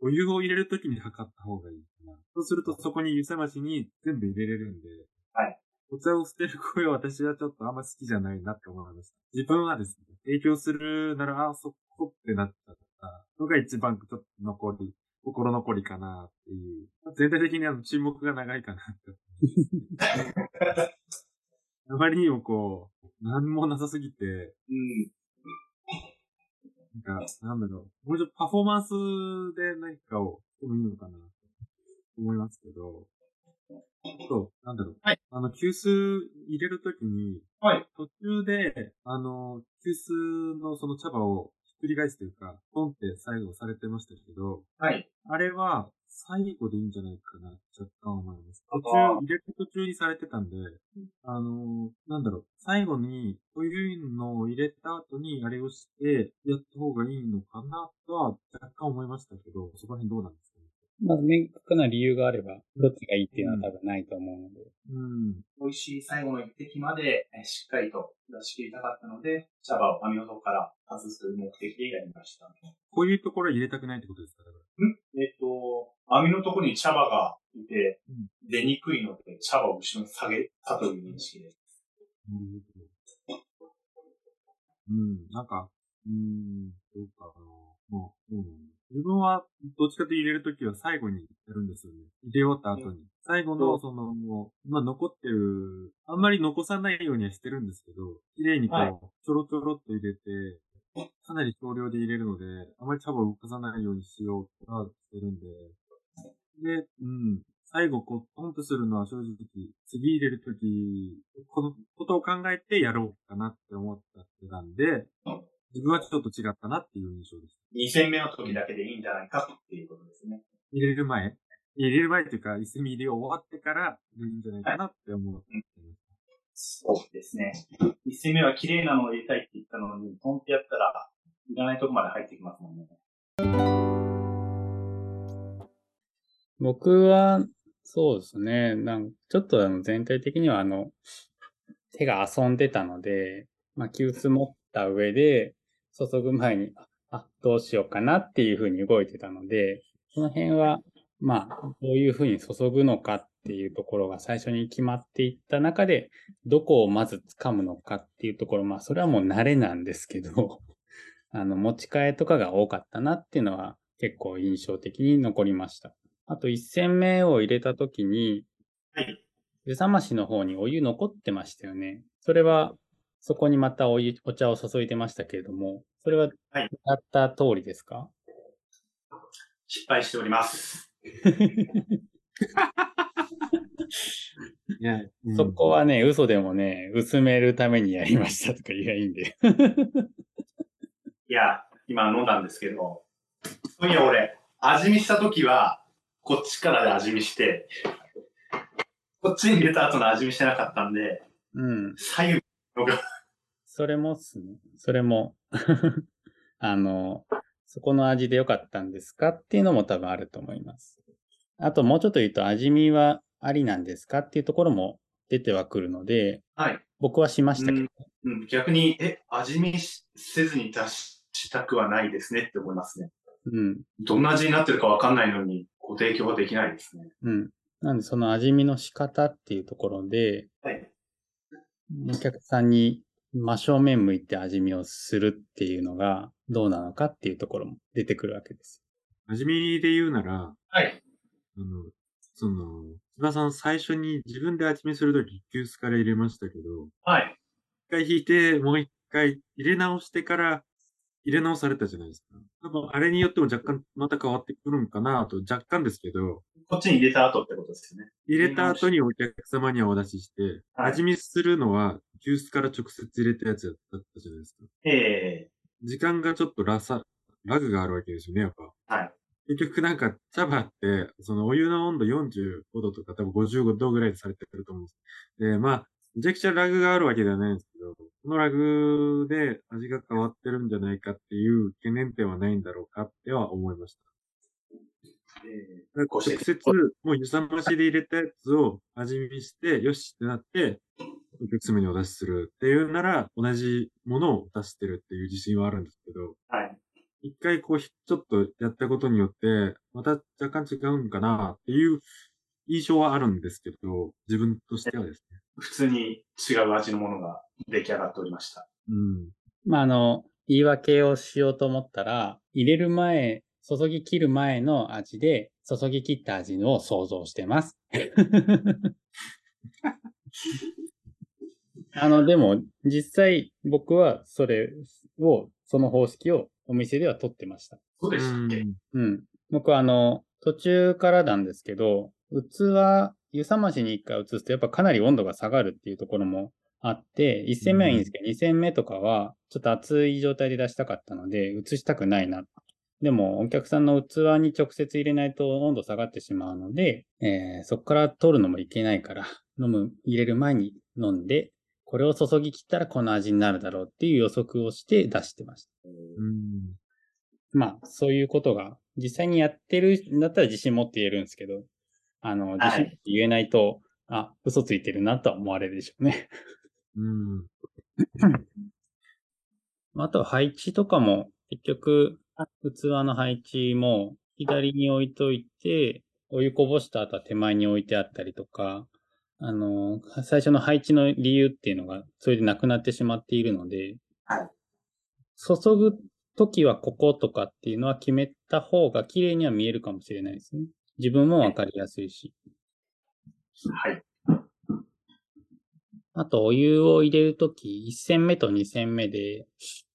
[0.00, 2.18] お湯を入れるときに測った方がいいかな。
[2.34, 4.88] そうするとそこに湯冷ましに全部入れれるんで、
[5.32, 5.60] はい。
[5.92, 9.14] お茶を捨てる声は私はちょっとあんま好きじゃないなって思いました。
[9.34, 12.89] 自分はですね、提供するなら、あ、そこってなっちゃった
[13.38, 14.92] のが一番ちょっと残り、
[15.24, 16.88] 心残りかなっていう。
[17.16, 20.96] 全体的にあの沈黙が長いかなって。
[21.90, 25.10] あまりにもこう、何もなさすぎて、うん。
[27.04, 28.08] なんか、なんだろう。
[28.08, 28.90] もうちょっとパフォーマンス
[29.56, 31.24] で何かをしてもいいのかなと
[32.18, 33.06] 思いますけど、
[34.28, 34.96] そう、なんだろう。
[35.02, 35.18] はい。
[35.30, 37.86] あの、急須入れるときに、はい。
[37.96, 45.08] 途中で、あの、急須のその茶葉をひっくり返すというか、ポンって最後されてましたけど、はい。
[45.24, 48.62] あれは、最後でいいんじゃないかな、若干思います。
[48.70, 50.56] 途中、入れる途中にされてたんで、
[51.22, 60.60] あの、なんだろう、最後に、こういうのを入れた後にあれをして、やった方がいいのかなとは若干思いましたけど、そこら辺どうなんですか
[61.02, 64.60] まず明確な理由があれば、どっちがいいっていうのは多分ないと思うので。
[64.92, 65.40] うん。
[65.60, 72.50] 美味しい最後の一滴まで、しっかりと出し切りたかったので、茶葉を網の底から外すという目的でやりました。
[72.90, 74.42] こういうところ入れたくないってことですか？
[74.42, 74.46] ん？
[75.20, 81.58] えっ、と、網のところに茶葉がいて、うん、出にくいので、茶葉を後ろに下げたという認識です。
[82.32, 82.46] なる
[83.28, 83.40] ほど。
[84.90, 85.68] うん、なんか、
[86.06, 87.32] うん、どうかな。
[87.90, 88.79] まあ、そうなんだ。
[88.90, 89.44] 自分は、
[89.78, 91.98] どっちかと入れるときは最後にやるんですよね。
[92.24, 92.98] 入れ終わった後に。
[93.22, 98.02] 最後の、その、もう、まあ、残ってる、あんまり残さないようにはしてるんですけど、
[98.36, 100.20] 綺麗にこう、ちょろちょろっと入れて、
[101.24, 102.44] かなり少量で入れるので、
[102.78, 105.46] あまり茶葉を動かさないようにしようとはしてるんで、
[106.62, 109.36] で、うん、最後こう、ポンとするのは正直、
[109.86, 115.06] 次入れるとき、このことを考えてやろうかなって思ったってたんで、
[115.72, 117.56] 自分はちょっと違ったなっていう印象です。
[117.76, 120.42] 2戦目の時だけでいいんじゃないかっていうことですね。
[120.72, 121.36] 入れる前？
[121.76, 125.34] 入れる前というか、1戦目入れ終わってからいいんじゃないかなって思う。
[125.34, 125.44] はい、
[126.54, 127.52] そうですね。
[127.80, 131.08] 1戦目は綺麗なのを入れたいって言ったのに、ポンってやったら、
[131.48, 132.88] いらないとこまで入ってきますもんね。
[136.58, 137.46] 僕は、
[137.84, 138.74] そうですね。
[138.74, 140.90] なんちょっとあの全体的にはあの、
[141.92, 145.54] 手が遊んでたので、まあ、急須持った上で、
[146.06, 146.70] 注ぐ前に、
[147.10, 149.82] あ、どうしようかなっていうふうに動いてたので、
[150.14, 150.78] その辺は、
[151.20, 156.10] まあ、どういうふうに注ぐのかっていうところが最初に決まっていった中で、
[156.46, 160.60] どこをまず掴むのかっていうところ、まあ、それはもう慣れなんですけど、
[161.30, 165.94] あの、持ち替えとかが多かったなっていうのは結構印象的に残りました。
[166.26, 168.44] あと、一戦目を入れた時に、
[168.92, 169.22] はい。
[169.66, 172.02] 湯冷ましの方にお湯残ってましたよね。
[172.20, 172.74] それは
[173.20, 179.16] そこにまたお湯、お茶を注いでましたけれども、それは、やった通りですか、はい、
[179.66, 180.90] 失敗しております。
[184.80, 189.36] いや、うん、そこはね、嘘でもね、薄めるためにやりましたとか言えばいいんで。
[191.28, 193.04] いや、今飲んだんですけど、
[193.78, 195.84] そういや俺、味見したときは、
[196.22, 197.68] こっちからで味見して、
[199.20, 201.22] こっちに入れた後の味見してなかったんで、
[201.54, 201.94] うん。
[201.96, 202.42] 左右
[203.66, 204.56] それもっすね。
[204.78, 205.34] それも
[206.58, 207.24] あの、
[207.66, 211.00] そこの味で良かったんですかっていうのも多分あると思います。
[211.58, 216.80] あともうちょっと言うと味見はありなんですかっていうところも出てはくるので、はい。
[216.98, 217.86] 僕はしましたけど。
[218.24, 223.10] うん、逆に、え、味見せずに出ししたくはないですねって思いますね。
[223.46, 223.80] うん。
[224.00, 227.10] どんな味になってるかわかんないのに、ご提供はできないですね。
[227.22, 227.50] うん。
[227.80, 230.90] なんでその味見の仕方っていうところで、はい。
[232.08, 233.02] お客さんに
[233.32, 238.82] 真正面向いて味見をするっていうのがどうなのかっていうところも出てくるわけです。
[239.26, 241.02] 味見で言うなら、はい。
[241.56, 241.84] あの、
[242.34, 242.82] その、
[243.18, 247.36] 千葉さん最初に自分で味見するとき、急須から入れましたけど、はい。
[247.88, 250.64] 一回引いて、もう一回入れ直してから、
[251.24, 252.38] 入れ直されたじゃないですか。
[252.62, 258.10] 多分、あれによっても若干また変わってくるんかなと、若干ですけど、こっちに入れた後ってことですよね。
[258.26, 260.42] 入れた後にお客様にはお出しして、
[260.74, 264.64] はい味見するのは、急須から直接入れたやつだったじゃないですか。
[264.84, 265.50] ええ
[265.82, 267.02] 時間がちょっとラサ、
[267.44, 268.54] ラグがあるわけですよね、やっ
[268.86, 268.94] ぱ。
[268.94, 269.12] はい。
[269.48, 274.98] 結局なんか茶葉って、そのお湯の温度45度とか多分55度ぐらいでされてると思うんです。
[275.38, 284.10] で、まあ、めちゃくちゃラグがあるわけではないんですけど、このラグで味が変わってるんじゃないかっていう懸念点はないんだろうかっては思いました。
[285.44, 286.58] え直接、
[287.02, 290.80] もう湯冷ましで入れたやつを味見して、よしってなって、
[291.42, 296.78] お客様にお出しするっていうなら、同じものを出してるっていう自信はあるんですけど、えはい。
[297.22, 302.00] 一回こう、ひちょっとやったことによって、また若干違うんかなっていう
[302.66, 305.29] 印象はあるんですけど、自分としてはですね。
[305.60, 308.66] 普通に違う味のものが出来上がっておりました。
[308.88, 309.28] うん。
[309.64, 317.78] まあ、あの、言い訳をしようと思ったら、入れる前、注ぎ切る前の味で、注ぎ切った味を想像してます。
[321.92, 324.72] あの、でも、実際僕はそれ
[325.18, 327.78] を、その方式をお店では取ってました。
[328.00, 328.60] そうでしたっけ？
[328.60, 329.24] うんうん。
[329.50, 342.42] 僕はあの、途中からなんですけど、器、湯冷ましに一回移すとやっぱかなり温度が下がるっていうところもあって、1戦目はいいんですけど、2戦目とかはちょっと熱い状態で出したかったので、移したくないな。
[343.02, 349.26] でも、お客さんの器に直接入れないと温度下がってしまうので、えーそこから取るのもいけないから、
[349.58, 351.52] 飲む、入れる前に飲んで、
[351.84, 355.70] これを注ぎ切ったらこの味になるだろうっていう予測をして出してました。
[355.88, 356.76] うん。
[357.52, 361.64] まあ、そういうことが、実際にやってるんだったら自信持って言えるんですけど、
[362.20, 366.28] あの、自信持って言えないと、あ、嘘ついてるなとは思われるでしょうね。
[366.96, 367.46] うん。
[369.96, 372.20] あとは配置とかも、結局、
[372.62, 378.86] 器の配置も左に置いといて、お湯こぼした後は手前に置いてあったりとか、
[379.38, 384.50] あの、最初の配置の理由っていうのが、それでなくなってしまっているので、はい
[385.42, 385.98] 注ぐ
[386.36, 390.66] 時はこことかっていうのは決めた方が綺麗には見えるかもしれないですね。
[391.00, 392.32] 自分もわかりやすいし。
[393.72, 394.02] はい。
[396.14, 399.46] あと、お湯を入れるとき、1戦目と2戦目で、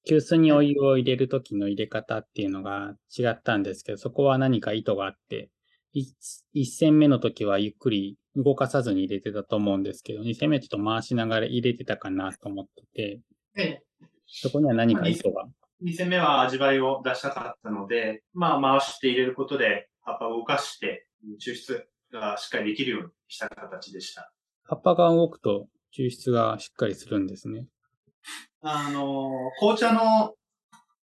[0.08, 5.50] 急須にお湯を入れるときの入れ方っていうのが違ったんですけど、そこは何か意図があって、
[5.94, 13.22] 1戦目の時はゆっくり動かさずに入れてたと思うんですけど、2戦目ちょっと回しながら入れてたかなと思ってて、
[13.56, 13.84] で、
[14.26, 15.46] そこには何か意図が
[15.84, 21.08] ？2戦目は味わいを出したかったので、まあ回して入れることで葉っぱを動かして、
[21.46, 24.32] 抽出がしっかりできるようにした形でした。
[24.64, 27.68] 葉っぱが動くと抽出がしっかりするんですね。
[28.62, 30.36] あの、紅茶の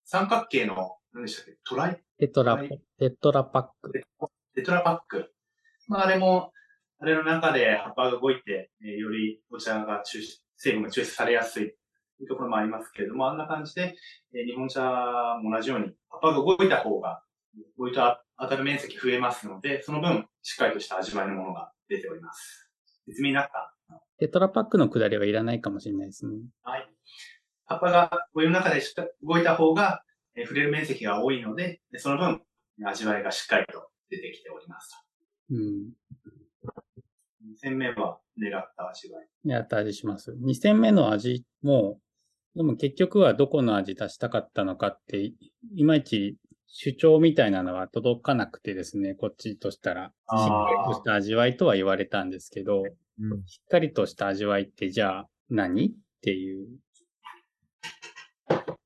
[0.05, 1.59] 三角形の、何でしたっけ？
[1.65, 2.01] トライ？
[2.19, 3.93] テトラはい、テトラパック。
[4.55, 5.33] テトラパック。
[5.89, 6.53] まああれも、
[6.99, 11.65] あれの中で葉っぱが動いて、えーよりお茶が抽出、成分が抽出されやすい
[12.19, 13.97] というところもありますけれども、あんな感じで、
[14.35, 14.81] えー日本茶
[15.43, 17.23] も同じように葉っぱが動いた方が、
[17.79, 22.71] お湯と当たる面積増えますので、その分、しっかりとした味わいのものが出ております。
[23.07, 23.73] 説明になった
[24.19, 26.33] テトラパックの下りはいらないかもしれないですね。
[26.63, 26.89] はい。
[27.67, 30.03] 葉っぱがお湯の中でしっかり動いた方が、
[30.35, 32.43] えー触れる面積が多いので、でその分、
[32.85, 35.05] 味わいがしっかりと出てきております
[35.51, 35.91] うん。
[36.65, 36.71] と。
[37.45, 39.29] 2戦目は狙った味わい。
[39.45, 40.33] やった味します。
[40.33, 41.99] 2戦目の味も、
[42.55, 45.35] でも結局はどこの味出したかったのかって、い
[45.75, 46.37] いまいち
[46.75, 50.07] 主張みたいなのは届かなくてですね、こっちとしたら。
[50.07, 52.83] しっかりとした味わいとは言われたんですけど、
[53.21, 53.47] うん。
[53.47, 56.67] しっかりとした味わいってじゃあ何っていう。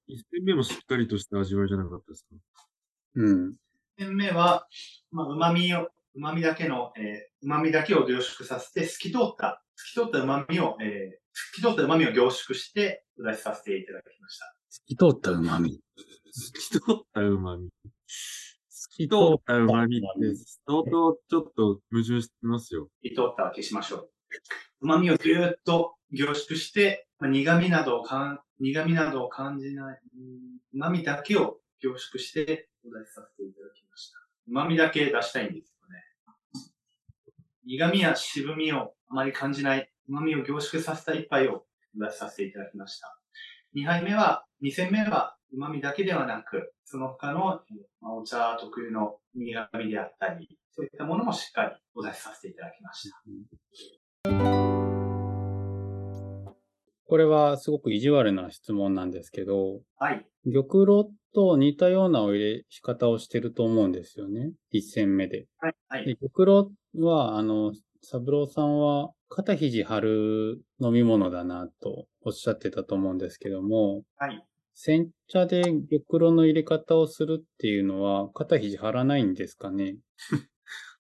[0.09, 2.35] 一戦目もしっかりとした味わいじゃなかったですか？
[3.15, 3.49] うん。
[3.51, 3.53] 2
[3.99, 4.67] 戦目は、
[5.13, 14.56] まあ、旨味を、旨味だけの、えー、旨味だけを凝縮させて、透き通った、透き通った旨味を、えー、透き通った旨味を凝縮して、お出しさせていただきました。
[14.77, 15.81] 透き通った旨味。
[16.33, 17.71] 透き通った旨味。
[18.69, 20.07] 透き通った旨味って、
[20.67, 22.89] 相当ちょっと矛盾してますよ。
[23.03, 24.11] 透き通ったは消しましょう。
[24.81, 30.01] 旨味をぎゅーっと凝縮して、まあ、苦味などをかん、苦味などを感じない、
[30.75, 34.19] 旨味だけを凝縮してお出しさせていただきました。
[34.47, 36.05] 旨味だけ出したいんですよね。
[37.65, 41.65] 苦味や渋みをあまり感じない、旨味を凝縮させた一杯を
[41.97, 43.19] お出しさせていただきました。
[43.77, 47.61] 2杯目は、2戦目は旨味だけではなく、その他の、
[48.01, 53.17] まあ、お茶特有の苦味であったり、そういったものもしっかりお出しさせていただきました。
[57.07, 60.27] これはすごく意地悪な質問なんですけど、はい。
[60.47, 64.53] 玉露と似たようなお入れ方をしてると思うんですよね。
[64.71, 65.49] 一戦目で。
[65.59, 65.75] はい。
[65.89, 66.47] はい、で玉
[66.95, 74.45] 露は、あの、三郎さんは肩肘張る飲み物だなとおっしゃってたと思うんですけども、はい。
[74.75, 75.81] 煎茶で玉
[76.19, 79.97] 露の入れ方をするっていうのは肩肘張らないんですかね？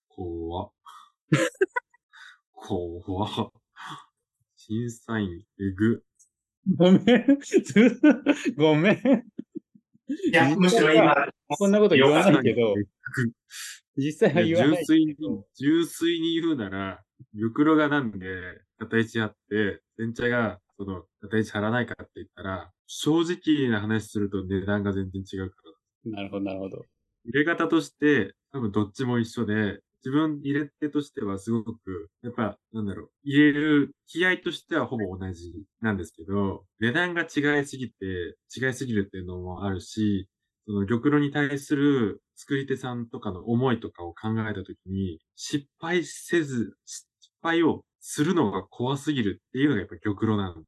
[0.08, 0.70] 怖っ。
[2.52, 3.50] 怖っ。
[4.56, 5.28] 審査員、
[5.60, 6.02] えぐ。
[6.76, 7.38] ごめん。
[8.56, 9.24] ごめん。
[10.08, 11.14] いや、むしろ今。
[11.48, 12.74] こんなこと言わないけど、
[13.96, 14.84] 実際は言わない。
[14.84, 15.16] 純粋に、
[15.54, 25.56] 純粋に言うなら、玉露がなんで、片一あって、煎茶が、その、片一張らないかって言ったら、正直な話すると値段が全然違うか
[26.04, 26.10] ら。
[26.12, 26.84] なるほど、なるほど。
[27.24, 40.28] 入れ方として、多分どっちも一緒で、自分入れ手としてはすごく、やっぱ、なんだろう、入れる気合としてはほぼ同じなんですけど、値段が違いすぎて、違いすぎるっていうのもあるし、
[40.66, 47.06] その玉露に対する作り手さんとかの思いとかを考えたときに、失敗せず、失
[47.42, 50.64] 敗をするのが怖すぎるっていうのがやっぱ玉露なん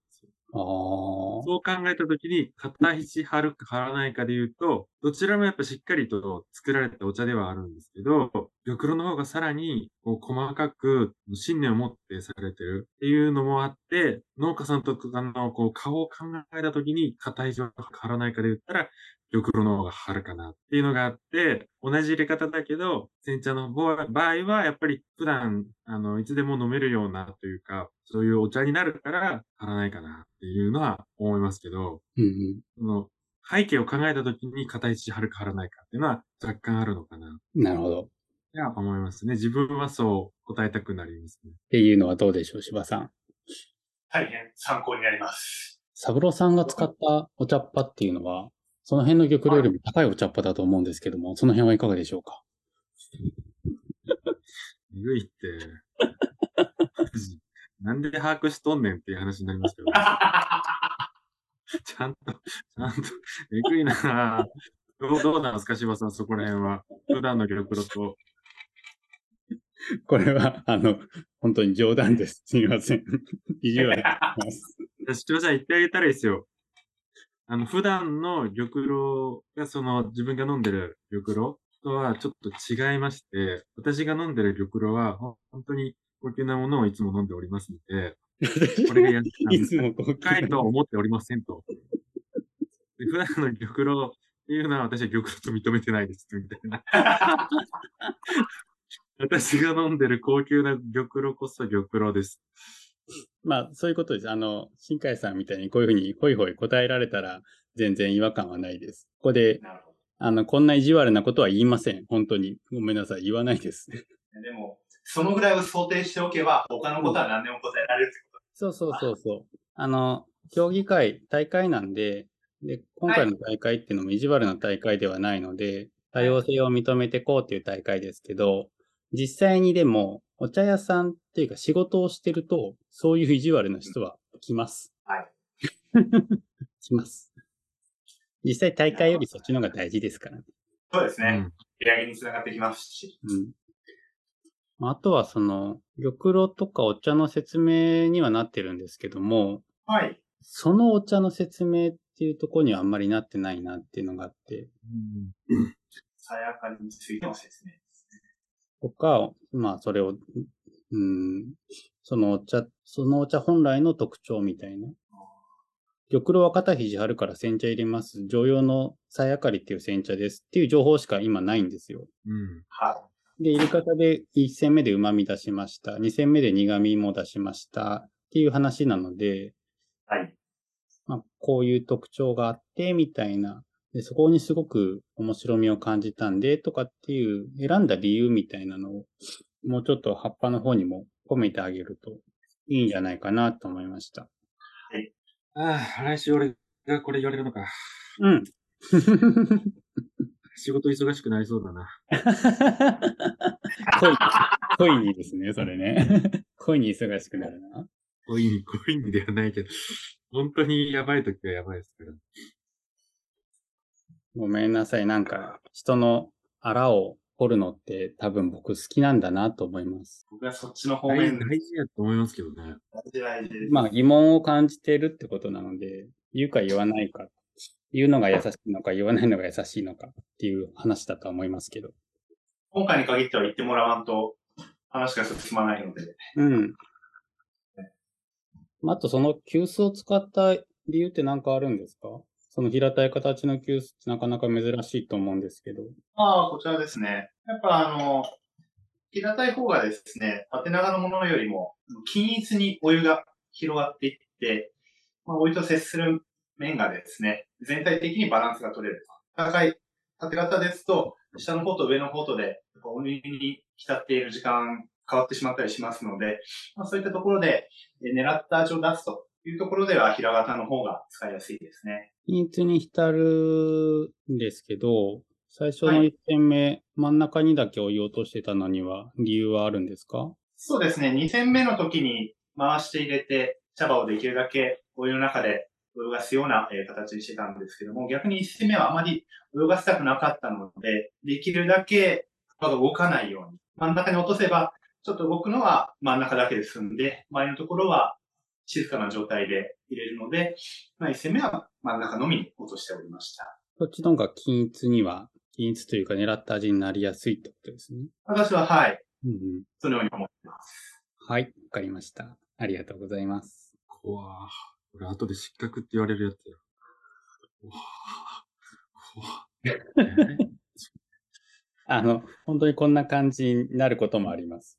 [0.50, 8.30] そう考えたときに、片石張るか張らないかで言うと、どちらもやっぱしっかりと作られたお茶ではあるんですけど、
[8.64, 16.24] 玉露の方がさらにこう細かく信念を持ってされてるっていうのもあって、農家さんとあのこう顔を考
[16.56, 18.88] えたときに、片石は張らないかで言ったら、
[19.32, 33.08] 玉露の方が春かなっていうのがあって、同じ入れ方だけど、煎茶の場合は、やっぱり普段、あの、いつでも飲めるようなというか、そういうお茶になるから、貼らないかなっていうのは思いますけど、うんうん、その
[33.50, 37.38] 背景を考えたときに片一貼るか貼らないかっていうのは若干あるのかな。
[37.54, 38.08] なるほど。
[38.54, 39.34] いや、思いますね。
[39.34, 41.52] 自分はそう答えたくなりますね。
[41.52, 43.10] っていうのはどうでしょう、柴さん。
[44.10, 45.80] 大変参考になります。
[45.94, 48.50] サブロさんが使ったお茶っ葉っていうのは、
[48.88, 52.42] その辺の玉露よりも高いお茶っ葉だと思うんですけども、その辺はいかがでしょうか？
[54.94, 55.30] ゆいって、
[57.84, 59.88] なんで把握しとんねんっていう話になりますけど、
[61.84, 63.02] ちゃんと、ちゃんと、
[63.52, 64.48] えぐいな
[64.98, 66.82] どう、どうなんですか、柴さん、そこら辺は？
[67.08, 68.16] 普段の玉露と。
[70.06, 70.98] これは、あの、
[71.40, 72.42] 本当に冗談です。
[72.46, 73.04] すみません。
[73.60, 74.02] 意地悪。
[75.12, 76.48] 視聴者言ってあげたらいいですよ。
[77.50, 85.36] あの、普段の玉露が、その、自分が飲んでる玉露とはちょっと違いまして、私が飲んでる玉露は、本
[85.68, 88.18] 当に高級なものをいつも飲んでおりますので、
[88.86, 91.64] これがやいつも高いとは思っておりませんと。
[92.98, 94.10] で普段の玉露っ
[94.46, 96.84] ていうのは私は玉露と認めてないです、みたいな。
[99.16, 102.42] 私が飲んでる高級な玉露こそ玉露です。
[103.42, 104.30] まあ、そういうことです。
[104.30, 107.40] あの、新海さんみたいにこういうふうにホイホイ答えられたら
[107.76, 109.08] 全然違和感はないです。
[109.18, 109.60] ここで、
[110.18, 112.04] あの、こんな意地悪なことは言いません。
[112.08, 112.56] 本当に。
[112.72, 113.22] ごめんなさい。
[113.22, 113.88] 言わないです。
[114.42, 119.58] でも、そのぐらいを想定しておけば、他のことは何でも答えられるってことそうそうそうそう。
[119.74, 122.26] あの、競技会、大会なんで、
[122.62, 128.68] で、今回の大会っていうのも意地悪な大会ではないので、多様性を認めていこうっていう大会ですけど、
[129.12, 134.92] 実際にでも、お茶屋さんっていうか仕事をしてると、そういう意地悪な人は来ます。
[135.04, 135.32] はい。
[136.80, 137.32] 来ます。
[138.44, 140.44] 実際大会よりそっちの方が大事ですからね。
[140.92, 141.50] そうですね。
[141.80, 143.18] 売り上げにつながってきますし。
[143.24, 143.52] うん。
[144.80, 150.20] あとはその、玉露とかお茶の説明にはなってるんですけども、はい。
[150.40, 154.68] そのお茶の説明っていうところにはあんまりなってないなっていうのがあって。
[155.48, 155.74] うん。
[156.16, 157.72] さやかについての説明。
[158.80, 160.14] とか、まあ、それを、
[160.92, 161.52] うん、
[162.02, 164.88] そのお茶、そのお茶本来の特徴みたいな。
[166.10, 168.26] 玉露は肩肘張るから煎茶入れます。
[168.28, 172.06] 常用のさやかりっていう煎茶ですっていう情報しか今ないんですよ。
[172.26, 172.62] うん。
[172.68, 173.02] は
[173.38, 173.44] い。
[173.44, 175.92] で、入れ方で1戦目で旨味出しました。
[175.92, 178.06] 2戦目で苦味も出しました。
[178.06, 179.52] っていう話なので、
[180.06, 180.34] はい。
[181.06, 183.62] まあ、こういう特徴があって、みたいな
[183.94, 189.06] で、そこにすごく面白みを感じたんで、とかっていう選んだ理由みたいなのを、
[189.66, 192.18] もうちょっと葉っぱの方にも込めてあげると
[192.68, 194.28] いいんじゃないかなと思いました。
[194.90, 195.12] はい。
[195.54, 196.54] ああ、来週俺
[196.86, 197.66] がこれ言われるのか。
[198.20, 198.44] うん。
[200.56, 201.88] 仕事忙しくなりそうだな。
[204.78, 206.44] 恋、恋にですね、それね。
[206.58, 207.88] 恋に忙しくなるな。
[208.26, 209.68] 恋に、恋にではないけど、
[210.32, 212.12] 本当にやばい時はやばいですから。
[214.36, 215.06] ごめんなさい。
[215.06, 220.26] なんか、人のあらを掘るのって多分僕好きなんだなと思います。
[220.30, 222.76] 僕はそっちの方大面大事やと思いますけどね。
[222.92, 223.72] 大事大事です。
[223.72, 227.28] まあ疑問を感じているってことなので、言うか言わないか、
[227.92, 231.90] 言うのが優しいのか言わないのが優しいのかっていう話だとは思いますけど。
[232.70, 234.34] 今回に限っては言ってもらわんと
[234.88, 236.16] 話が進まないので。
[236.36, 236.74] うん。
[238.82, 242.08] まああとその急須を使った理由って何かあるんですか？
[242.58, 245.82] その平たい形の急須ってなかなか珍しいと思うんですけど。
[246.16, 247.30] まあ、こちらですね。
[247.46, 248.24] やっぱあの、
[249.12, 251.76] 平たい方がですね、縦長のものよりも
[252.12, 254.72] 均一にお湯が広がっていって、
[255.24, 256.20] まあ、お湯と接する
[256.56, 259.06] 面がですね、全体的にバランスが取れる。
[259.36, 259.76] 高い
[260.18, 266.40] 縦型ですと、下の方と上の方とで、お湯に浸っている時間変わってしまったりしますので、
[266.74, 267.68] まあ、そういったところで
[268.02, 272.12] 狙った味を出すというところでは平型の方が使いやすいですね。
[272.26, 280.34] 均一に浸るんですけど、最初の1点目、真ん中にだけお湯を落としてたのには理由はあるんですか？
[280.56, 281.10] そうですね。
[281.10, 289.24] 2戦目の時に回して入れて、茶葉をできるだけお湯の中で泳がすようなえー形にしてたんですけども、逆に1戦目はあまり
[289.54, 292.26] 泳がせたくなかったので、できるだけ
[292.58, 294.72] 葉が動かないように、真ん中に落とせば、
[295.04, 298.17] ちょっと動くのは真ん中だけで済んで、周りのところは
[298.68, 300.54] 静かな状態で入れるので、
[300.98, 303.58] まあ、1戦目は真ん中のみに落としておりました。
[303.78, 308.00] こっちの方が均一には、均一というか狙った味になりやすいってことですね。
[308.26, 309.38] 私ははい、うんうん、
[309.78, 311.02] そのように思っています。
[311.26, 312.36] はい、わかりました。
[312.58, 313.72] ありがとうございます。
[314.02, 314.36] 怖ー
[314.94, 316.56] 俺後で失格って言われるやつや。
[317.62, 317.78] 怖ー
[319.14, 320.48] 怖
[321.90, 324.77] あの、本当にこんな感じになることもあります。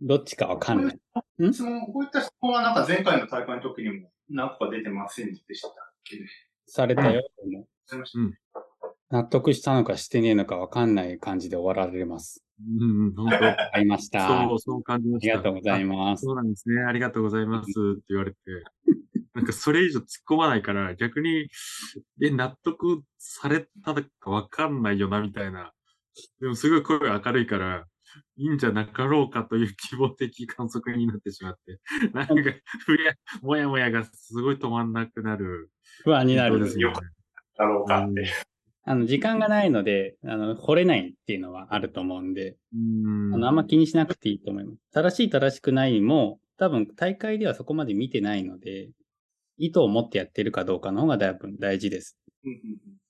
[0.00, 0.98] どっちかわかんない。
[1.52, 5.72] 質問、こういった質問はなんか前回の大会の時にも何個か出てませんでしたっ
[6.04, 6.16] け？
[6.16, 6.26] ね。
[6.66, 8.34] されたよ、うん
[9.10, 12.42] 納得したのかしてねえのかわかんない感じで終わられます。
[12.58, 14.42] うんうん、本当わかりました。
[14.42, 15.32] あそう、そう感じました。
[15.32, 16.24] りがとうございます。
[16.24, 16.82] そうなんですね。
[16.82, 17.68] ありがとうございます。
[17.68, 18.38] って言われて。
[19.34, 21.48] なんかそれ以上突っ込まないから、逆に、
[22.22, 25.72] え、納得されたかわかんないよな、みたいな。
[26.40, 27.84] でもすごい声が明るいから、
[28.36, 31.78] いいんじゃなかろうかという希望的観測になってしまって。
[32.12, 32.34] なんか、
[32.84, 35.70] ふや、もやもやがすごい止まんなくなる。
[36.02, 36.76] 不安になるそうです。
[36.76, 36.92] ねよ。
[37.56, 38.32] だろうかって。
[38.86, 44.78] あの、時間がないので、あの、掘れないっていうのはあると思うんで、うんあの、あんま気にしなくていいと思います。
[44.92, 48.90] 正しい正しくないも、多分大会ではそこまで見てないので、
[49.56, 52.18] 意図を持ってやってるかどうかの方がだいぶ大事です。
[52.44, 53.04] うんうんうん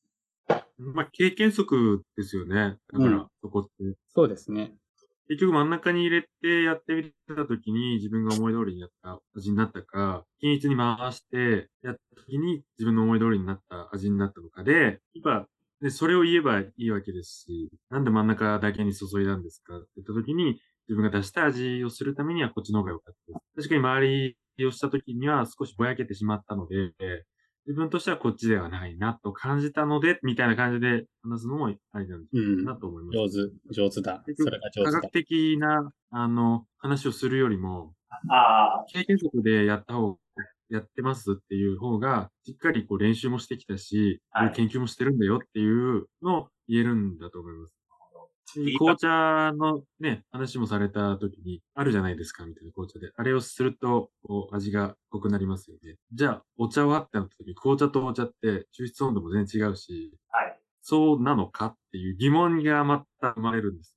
[0.95, 2.77] まあ、経験則ですよね。
[2.93, 3.97] だから、うんそこって。
[4.09, 4.75] そうですね。
[5.29, 15.49] 結局真ん中に入れてやってみたときに自分が思い通りにやった味になったか、均一に回してやったときに自分の思い通りになった味になったのかで、やっぱ、
[15.81, 19.77] で、それを言えばいいわけですし、なんで真ん中だけに注いだんですか？
[19.77, 23.69] って言ったときに、自分が出した味をするためにはこっちの方が良かったです。
[23.69, 26.93] 確かに周りをしたときには少しぼやけてしまったので、
[27.67, 33.17] 自分としてはこっちではないなと感じたので、みたいな感じで話すのもありなんじゃうんないかなと思います。
[33.17, 34.23] 上手、上手だ。
[34.27, 35.13] 結それが上手だ科学。
[35.13, 37.95] 的な、あの、話をするよりも、
[38.29, 40.19] ああ、経験則でやった方、
[40.71, 47.84] やってますっていう方が、しっかりこう練習もしてきたし、はい研究もしてるんだよっていうのを言えるんだと思います。
[48.79, 53.11] 紅茶のね、話もされた時に、あるじゃないですか、みたいな紅茶で。
[53.17, 55.97] あれをすると、こう、味が濃くなりますよね。
[56.13, 60.61] じゃあ、お茶はってなった時、紅茶とお茶って、抽出温度も全然違うし、はい。
[60.83, 63.97] そうなのかっていう疑問がまた生まれるんです。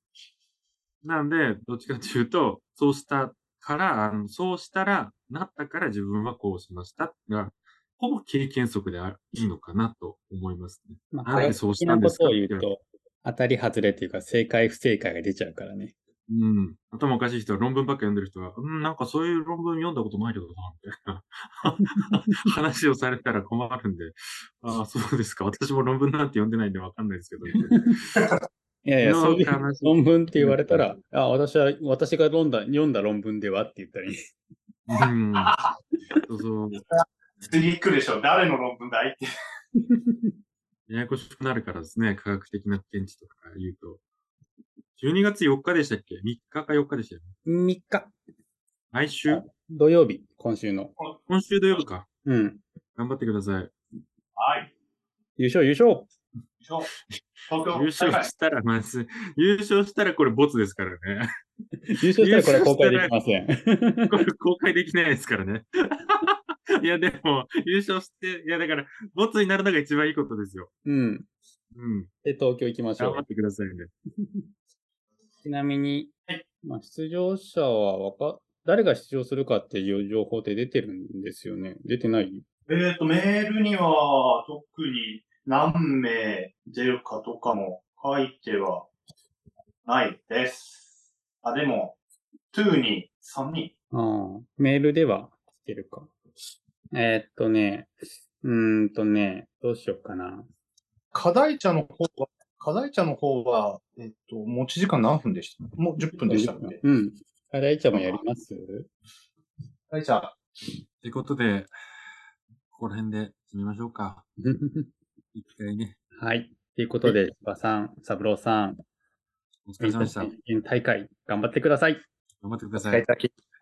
[1.04, 7.52] なんで、どっちかというと、そうしたから、あのそうしたら、なったから自分はこうしましたが、
[7.98, 10.96] ほぼ経験則であいいのかなと思いますね。
[11.10, 12.80] まあ、なんでそうしたですかとを言うと、
[13.24, 15.94] 当たり外れっていうか、正解不正解が出ちゃうからね。
[16.30, 16.74] うん。
[16.90, 20.52] 頭おかしい人は論文ばっか読んでる人は、うん、なんかそういう論文読んだことないけどな、
[20.84, 21.24] みたいな
[22.54, 24.12] 話をされたら困るんで、
[24.62, 25.44] ああ、そうですか。
[25.44, 27.46] 私も論文なんて読んでないんでわかんないですけど、
[28.84, 34.16] いやいや、のそういう話論文って言われたら、あ、私は、私が読んだ、読んだ論文ではって言ったらいい。
[34.88, 35.34] うん。
[36.28, 36.70] そうそう。
[37.40, 38.20] 次来るでしょ。
[38.20, 39.26] 誰の論文だいって。
[40.88, 43.98] ややこしくなるからですね、科学的な見地とか言うと。
[45.02, 47.26] 12月4日でしたっけ ?3 日か4日でしたよね。
[47.46, 48.06] 3日、
[48.92, 49.42] 来週？
[49.70, 50.90] 土曜日、今週の。
[51.26, 52.06] 今週土曜日か。
[52.24, 52.58] うん。
[52.96, 53.54] 頑張ってください。
[53.54, 53.68] は
[54.60, 54.74] い。
[55.36, 56.06] 優勝、優勝
[56.60, 61.28] 東京優勝したら、まず、優勝したらこれボツですからね。
[62.02, 63.46] 優勝したらこれ公開できません。
[64.08, 65.64] これ公開できないですからね。
[66.82, 70.70] いや、でも、優勝して、いや、だから、ボツになるのが一番いいことですよ。
[70.84, 71.24] うん。
[71.76, 72.06] うん。
[72.24, 73.26] で、東京行きましょう頑張っ。
[73.26, 73.86] てくださいね。
[75.42, 81.76] ちなみにはい、まあ、出場者はわか、誰が出場するかっていう情報って出てるんですよね。
[81.84, 82.42] 出てない？
[82.70, 88.86] えっ、と、メールには特に何名出るかとかも書いては
[89.86, 91.14] ないです。
[91.42, 91.96] あ、でも、
[92.54, 93.70] 2に3人。
[93.92, 95.30] ああ、メールでは
[95.62, 96.06] 来てるか。
[96.94, 97.88] えーっとね、
[98.42, 100.44] うーんとね、どうしようかな。
[101.12, 102.28] 課題茶の方は、
[102.58, 105.64] 課題茶の方は、えっと、持ち時間何分でした？
[105.76, 107.12] もう10分でしたっけうん。
[107.50, 108.54] 課題茶もやります？
[109.90, 110.18] 課題茶。
[110.18, 110.22] っ
[111.02, 111.66] てことで、
[112.70, 114.24] ここら辺で決めましょうか。
[115.34, 115.96] 一回ね。
[116.20, 116.50] はい。
[116.74, 118.76] ということで、千葉さん、三郎さん、
[119.66, 120.24] お疲れ様でした。
[120.62, 122.00] 大会頑張ってください。
[122.42, 123.04] 頑張ってください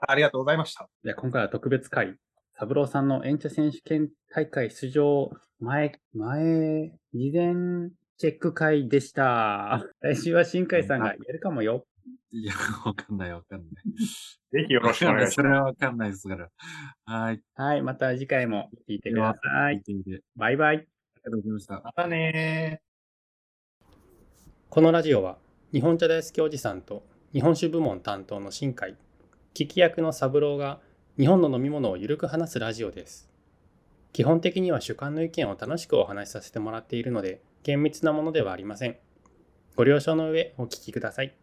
[0.09, 0.89] ありがとうございました。
[1.03, 2.17] で今回は特別会、
[2.59, 5.31] 三郎さんの延長選手権大会出場
[5.61, 9.87] 前、前、事前チェック会でした。
[10.01, 11.87] 来週は新海さんがやるかもよ。
[12.31, 12.55] いや、
[12.87, 13.69] わかんないわかんない。
[14.53, 16.51] ぜひよろしくお願いしそれはわかんないですから。
[17.05, 17.43] はい。
[17.57, 17.83] はい。
[17.83, 19.77] また次回も聞いてください。
[19.77, 20.23] 聞いてみて。
[20.35, 20.77] バイバイ。
[20.77, 20.87] あり
[21.25, 21.75] がとうございました。
[21.75, 21.85] ます。
[21.85, 22.87] またねー。
[24.71, 25.39] このラジオは
[25.73, 28.97] 日本茶大好きおじさんと日本酒部門担当の新海
[29.55, 30.81] 聞き役の三郎が
[31.19, 33.31] 日本の飲み物をゆるく話すラジオです。
[34.13, 38.99] 基本的には主観の意見を楽しくお話しさせてもらっているので厳密なものではありません。
[39.77, 41.35] ご了承の上お聞きください。